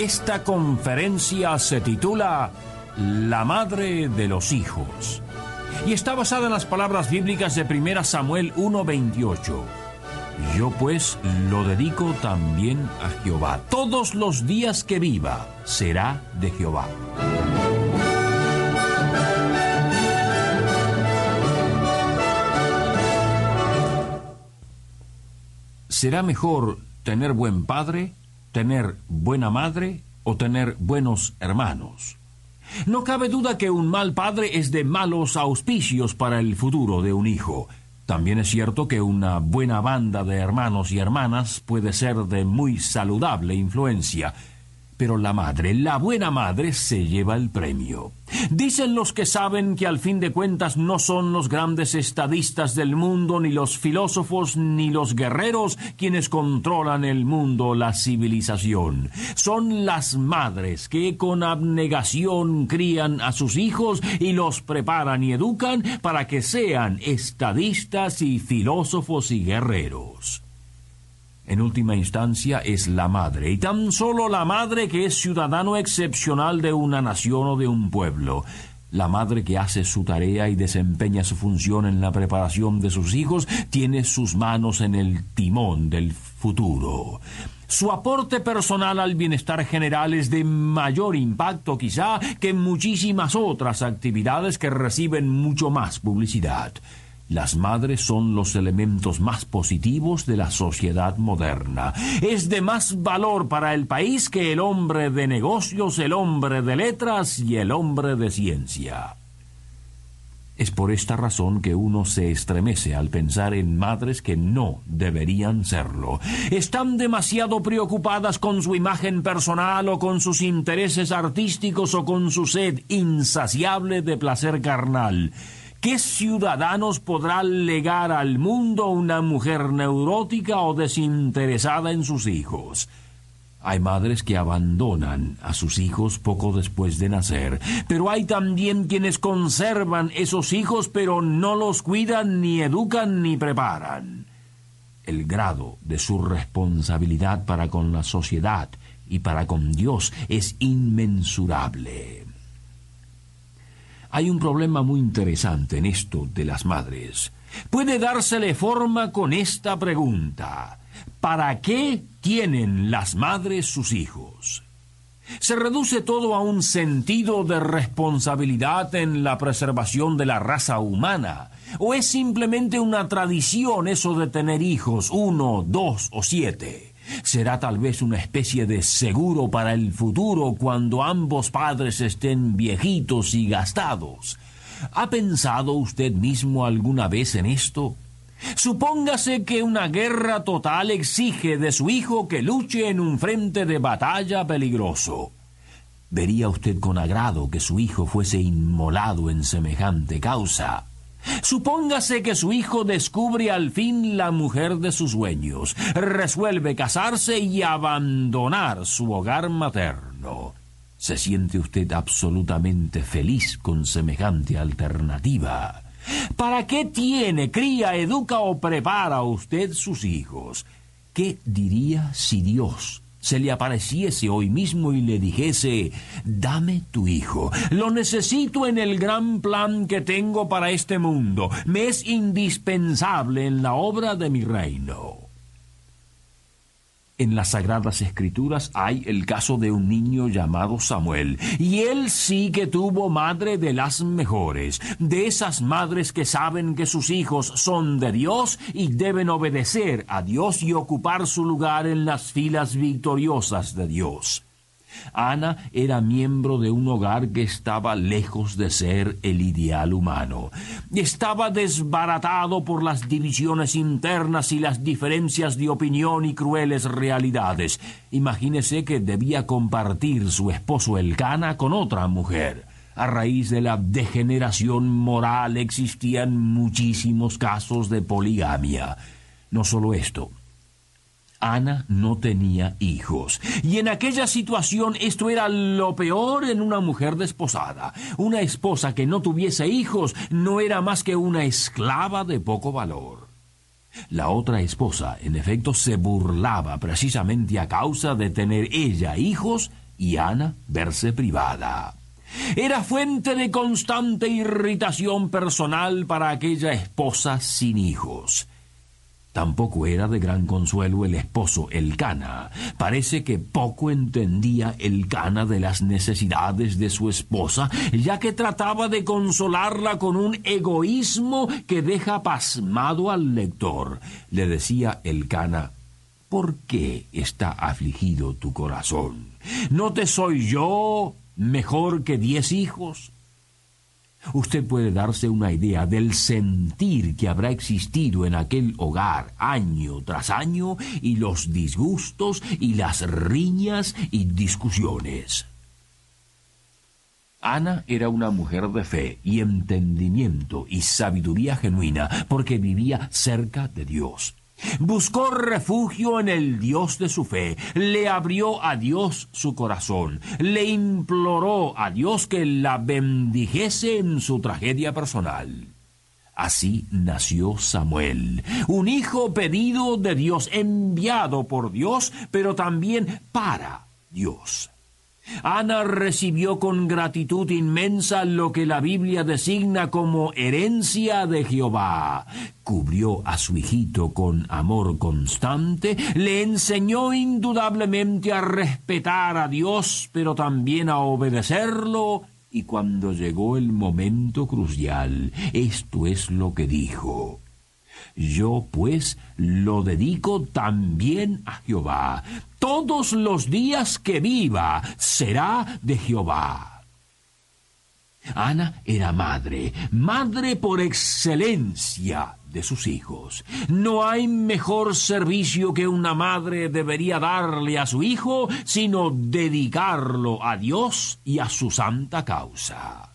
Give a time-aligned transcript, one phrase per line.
[0.00, 2.52] Esta conferencia se titula
[2.96, 5.20] La Madre de los Hijos
[5.86, 9.62] y está basada en las palabras bíblicas de 1 Samuel 1:28.
[10.56, 11.18] Yo pues
[11.50, 13.60] lo dedico también a Jehová.
[13.68, 16.86] Todos los días que viva será de Jehová.
[25.88, 28.14] ¿Será mejor tener buen padre
[28.52, 32.16] tener buena madre o tener buenos hermanos.
[32.86, 37.12] No cabe duda que un mal padre es de malos auspicios para el futuro de
[37.12, 37.68] un hijo.
[38.06, 42.78] También es cierto que una buena banda de hermanos y hermanas puede ser de muy
[42.78, 44.34] saludable influencia
[45.00, 48.12] pero la madre, la buena madre, se lleva el premio.
[48.50, 52.96] Dicen los que saben que al fin de cuentas no son los grandes estadistas del
[52.96, 59.10] mundo, ni los filósofos, ni los guerreros quienes controlan el mundo, la civilización.
[59.36, 65.82] Son las madres que con abnegación crían a sus hijos y los preparan y educan
[66.02, 70.42] para que sean estadistas y filósofos y guerreros
[71.50, 76.62] en última instancia es la madre, y tan solo la madre que es ciudadano excepcional
[76.62, 78.44] de una nación o de un pueblo.
[78.92, 83.14] La madre que hace su tarea y desempeña su función en la preparación de sus
[83.14, 87.20] hijos tiene sus manos en el timón del futuro.
[87.66, 94.56] Su aporte personal al bienestar general es de mayor impacto quizá que muchísimas otras actividades
[94.56, 96.72] que reciben mucho más publicidad.
[97.30, 101.94] Las madres son los elementos más positivos de la sociedad moderna.
[102.22, 106.74] Es de más valor para el país que el hombre de negocios, el hombre de
[106.74, 109.14] letras y el hombre de ciencia.
[110.56, 115.64] Es por esta razón que uno se estremece al pensar en madres que no deberían
[115.64, 116.18] serlo.
[116.50, 122.46] Están demasiado preocupadas con su imagen personal o con sus intereses artísticos o con su
[122.46, 125.32] sed insaciable de placer carnal.
[125.80, 132.86] ¿Qué ciudadanos podrá legar al mundo una mujer neurótica o desinteresada en sus hijos?
[133.62, 139.18] Hay madres que abandonan a sus hijos poco después de nacer, pero hay también quienes
[139.18, 144.26] conservan esos hijos pero no los cuidan, ni educan, ni preparan.
[145.04, 148.68] El grado de su responsabilidad para con la sociedad
[149.08, 152.29] y para con Dios es inmensurable.
[154.10, 157.32] Hay un problema muy interesante en esto de las madres.
[157.70, 160.78] Puede dársele forma con esta pregunta.
[161.20, 164.62] ¿Para qué tienen las madres sus hijos?
[165.38, 171.50] ¿Se reduce todo a un sentido de responsabilidad en la preservación de la raza humana?
[171.78, 176.89] ¿O es simplemente una tradición eso de tener hijos, uno, dos o siete?
[177.22, 183.34] Será tal vez una especie de seguro para el futuro cuando ambos padres estén viejitos
[183.34, 184.38] y gastados.
[184.92, 187.96] ¿Ha pensado usted mismo alguna vez en esto?
[188.56, 193.78] Supóngase que una guerra total exige de su hijo que luche en un frente de
[193.78, 195.32] batalla peligroso.
[196.08, 200.89] ¿Vería usted con agrado que su hijo fuese inmolado en semejante causa?
[201.42, 207.62] Supóngase que su hijo descubre al fin la mujer de sus sueños, resuelve casarse y
[207.62, 210.54] abandonar su hogar materno.
[210.96, 215.82] ¿Se siente usted absolutamente feliz con semejante alternativa?
[216.36, 220.66] ¿Para qué tiene, cría, educa o prepara usted sus hijos?
[221.12, 225.92] ¿Qué diría si Dios se le apareciese hoy mismo y le dijese,
[226.24, 231.86] dame tu hijo, lo necesito en el gran plan que tengo para este mundo, me
[231.86, 235.29] es indispensable en la obra de mi reino.
[237.20, 242.50] En las Sagradas Escrituras hay el caso de un niño llamado Samuel, y él sí
[242.50, 248.00] que tuvo madre de las mejores, de esas madres que saben que sus hijos son
[248.00, 253.74] de Dios y deben obedecer a Dios y ocupar su lugar en las filas victoriosas
[253.74, 254.46] de Dios.
[255.12, 260.50] Ana era miembro de un hogar que estaba lejos de ser el ideal humano.
[260.94, 267.80] Estaba desbaratado por las divisiones internas y las diferencias de opinión y crueles realidades.
[268.10, 272.66] Imagínese que debía compartir su esposo Elcana con otra mujer.
[272.94, 278.96] A raíz de la degeneración moral existían muchísimos casos de poligamia.
[279.50, 280.30] No solo esto,
[281.40, 283.40] Ana no tenía hijos.
[283.62, 287.92] Y en aquella situación esto era lo peor en una mujer desposada.
[288.18, 293.28] Una esposa que no tuviese hijos no era más que una esclava de poco valor.
[294.10, 300.16] La otra esposa, en efecto, se burlaba precisamente a causa de tener ella hijos y
[300.16, 301.94] Ana verse privada.
[302.54, 308.46] Era fuente de constante irritación personal para aquella esposa sin hijos.
[309.32, 312.50] Tampoco era de gran consuelo el esposo Elcana.
[312.78, 319.04] Parece que poco entendía Elcana de las necesidades de su esposa, ya que trataba de
[319.04, 324.00] consolarla con un egoísmo que deja pasmado al lector.
[324.30, 325.72] Le decía Elcana,
[326.28, 329.30] ¿por qué está afligido tu corazón?
[329.70, 333.12] ¿No te soy yo mejor que diez hijos?
[334.34, 340.30] Usted puede darse una idea del sentir que habrá existido en aquel hogar año tras
[340.30, 345.46] año y los disgustos y las riñas y discusiones.
[347.40, 353.86] Ana era una mujer de fe y entendimiento y sabiduría genuina porque vivía cerca de
[353.86, 354.34] Dios.
[354.78, 360.64] Buscó refugio en el Dios de su fe, le abrió a Dios su corazón, le
[360.64, 365.68] imploró a Dios que la bendijese en su tragedia personal.
[366.34, 374.70] Así nació Samuel, un hijo pedido de Dios, enviado por Dios, pero también para Dios.
[375.42, 382.26] Ana recibió con gratitud inmensa lo que la Biblia designa como herencia de Jehová.
[382.62, 390.34] Cubrió a su hijito con amor constante, le enseñó indudablemente a respetar a Dios, pero
[390.34, 397.40] también a obedecerlo, y cuando llegó el momento crucial, esto es lo que dijo.
[398.16, 402.22] Yo pues lo dedico también a Jehová.
[402.58, 406.82] Todos los días que viva será de Jehová.
[408.34, 413.44] Ana era madre, madre por excelencia de sus hijos.
[413.68, 420.56] No hay mejor servicio que una madre debería darle a su hijo, sino dedicarlo a
[420.56, 423.09] Dios y a su santa causa.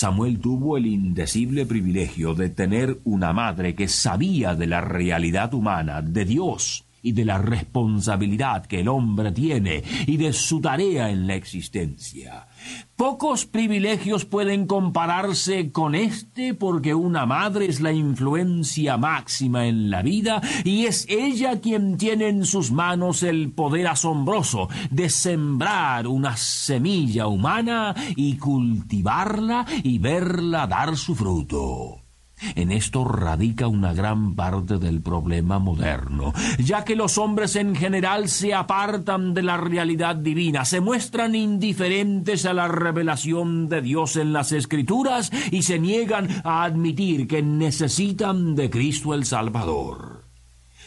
[0.00, 6.02] Samuel tuvo el indecible privilegio de tener una madre que sabía de la realidad humana,
[6.02, 11.26] de Dios y de la responsabilidad que el hombre tiene y de su tarea en
[11.26, 12.48] la existencia.
[12.96, 20.02] Pocos privilegios pueden compararse con este porque una madre es la influencia máxima en la
[20.02, 26.36] vida y es ella quien tiene en sus manos el poder asombroso de sembrar una
[26.36, 32.07] semilla humana y cultivarla y verla dar su fruto.
[32.54, 38.28] En esto radica una gran parte del problema moderno, ya que los hombres en general
[38.28, 44.32] se apartan de la realidad divina, se muestran indiferentes a la revelación de Dios en
[44.32, 50.24] las Escrituras y se niegan a admitir que necesitan de Cristo el Salvador.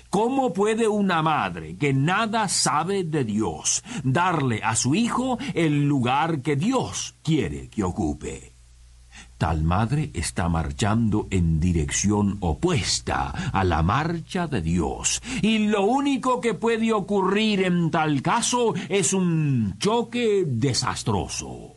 [0.09, 6.41] ¿Cómo puede una madre que nada sabe de Dios darle a su hijo el lugar
[6.41, 8.50] que Dios quiere que ocupe?
[9.41, 15.19] Tal madre está marchando en dirección opuesta a la marcha de Dios.
[15.41, 21.73] Y lo único que puede ocurrir en tal caso es un choque desastroso.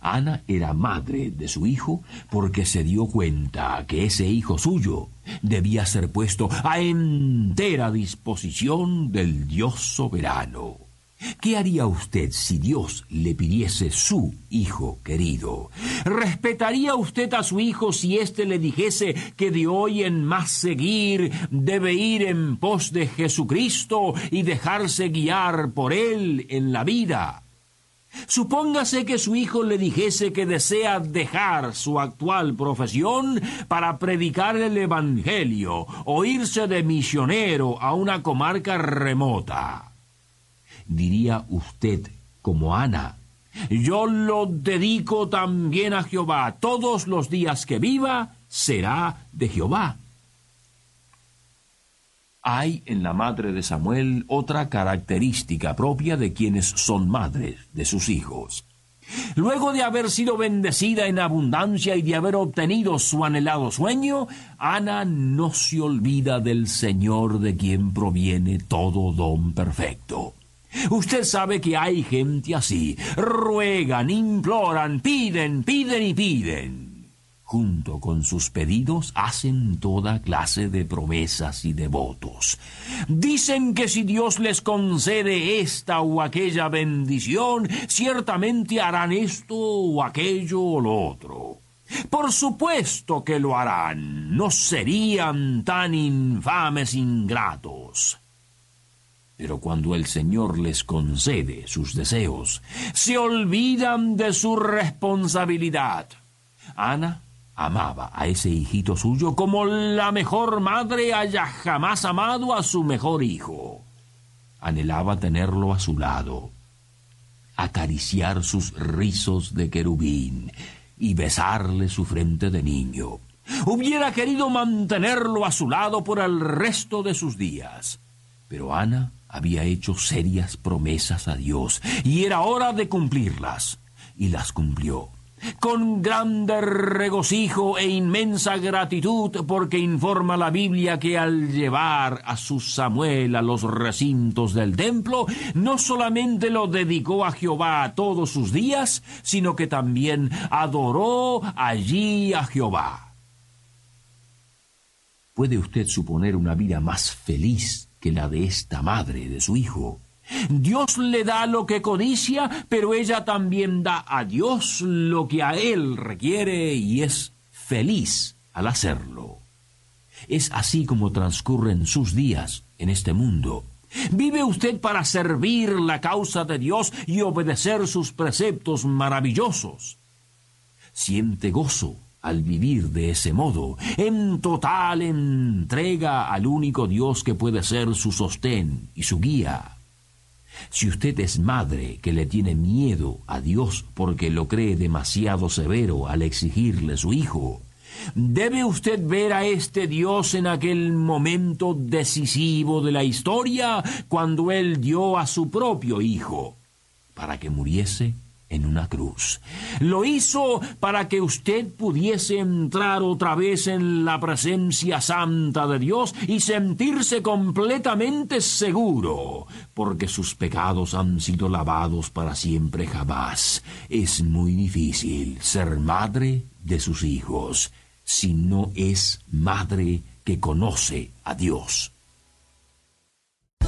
[0.00, 5.08] Ana era madre de su hijo porque se dio cuenta que ese hijo suyo
[5.42, 10.91] debía ser puesto a entera disposición del Dios soberano.
[11.40, 15.70] ¿Qué haría usted si Dios le pidiese su hijo querido?
[16.04, 21.32] ¿Respetaría usted a su hijo si éste le dijese que de hoy en más seguir
[21.50, 27.44] debe ir en pos de Jesucristo y dejarse guiar por él en la vida?
[28.26, 34.76] Supóngase que su hijo le dijese que desea dejar su actual profesión para predicar el
[34.76, 39.91] Evangelio o irse de misionero a una comarca remota
[40.86, 42.08] diría usted
[42.40, 43.16] como Ana,
[43.70, 49.96] yo lo dedico también a Jehová, todos los días que viva será de Jehová.
[52.42, 58.08] Hay en la madre de Samuel otra característica propia de quienes son madres de sus
[58.08, 58.64] hijos.
[59.36, 64.26] Luego de haber sido bendecida en abundancia y de haber obtenido su anhelado sueño,
[64.58, 70.34] Ana no se olvida del Señor de quien proviene todo don perfecto.
[70.90, 72.96] Usted sabe que hay gente así.
[73.16, 76.92] Ruegan, imploran, piden, piden y piden.
[77.52, 82.58] Junto con sus pedidos hacen toda clase de promesas y de votos.
[83.08, 90.62] Dicen que si Dios les concede esta o aquella bendición, ciertamente harán esto o aquello
[90.62, 91.58] o lo otro.
[92.08, 94.34] Por supuesto que lo harán.
[94.34, 98.18] No serían tan infames ingratos.
[99.42, 102.62] Pero cuando el Señor les concede sus deseos,
[102.94, 106.06] se olvidan de su responsabilidad.
[106.76, 107.22] Ana
[107.56, 113.24] amaba a ese hijito suyo como la mejor madre haya jamás amado a su mejor
[113.24, 113.82] hijo.
[114.60, 116.52] Anhelaba tenerlo a su lado,
[117.56, 120.52] acariciar sus rizos de querubín
[120.96, 123.18] y besarle su frente de niño.
[123.66, 127.98] Hubiera querido mantenerlo a su lado por el resto de sus días.
[128.46, 133.80] Pero Ana había hecho serias promesas a Dios y era hora de cumplirlas.
[134.14, 135.08] Y las cumplió.
[135.58, 142.60] Con grande regocijo e inmensa gratitud, porque informa la Biblia que al llevar a su
[142.60, 149.02] Samuel a los recintos del templo, no solamente lo dedicó a Jehová todos sus días,
[149.22, 153.16] sino que también adoró allí a Jehová.
[155.34, 160.00] ¿Puede usted suponer una vida más feliz que la de esta madre de su hijo.
[160.50, 165.52] Dios le da lo que codicia, pero ella también da a Dios lo que a
[165.54, 169.38] él requiere y es feliz al hacerlo.
[170.28, 173.64] Es así como transcurren sus días en este mundo.
[174.10, 179.98] ¿Vive usted para servir la causa de Dios y obedecer sus preceptos maravillosos?
[180.92, 187.62] Siente gozo al vivir de ese modo, en total entrega al único Dios que puede
[187.62, 189.76] ser su sostén y su guía.
[190.70, 196.06] Si usted es madre que le tiene miedo a Dios porque lo cree demasiado severo
[196.06, 197.60] al exigirle su hijo,
[198.14, 204.80] debe usted ver a este Dios en aquel momento decisivo de la historia cuando él
[204.80, 206.56] dio a su propio hijo
[207.14, 208.14] para que muriese
[208.52, 209.40] en una cruz.
[209.80, 216.14] Lo hizo para que usted pudiese entrar otra vez en la presencia santa de Dios
[216.28, 223.64] y sentirse completamente seguro, porque sus pecados han sido lavados para siempre jamás.
[223.88, 227.72] Es muy difícil ser madre de sus hijos
[228.04, 231.91] si no es madre que conoce a Dios.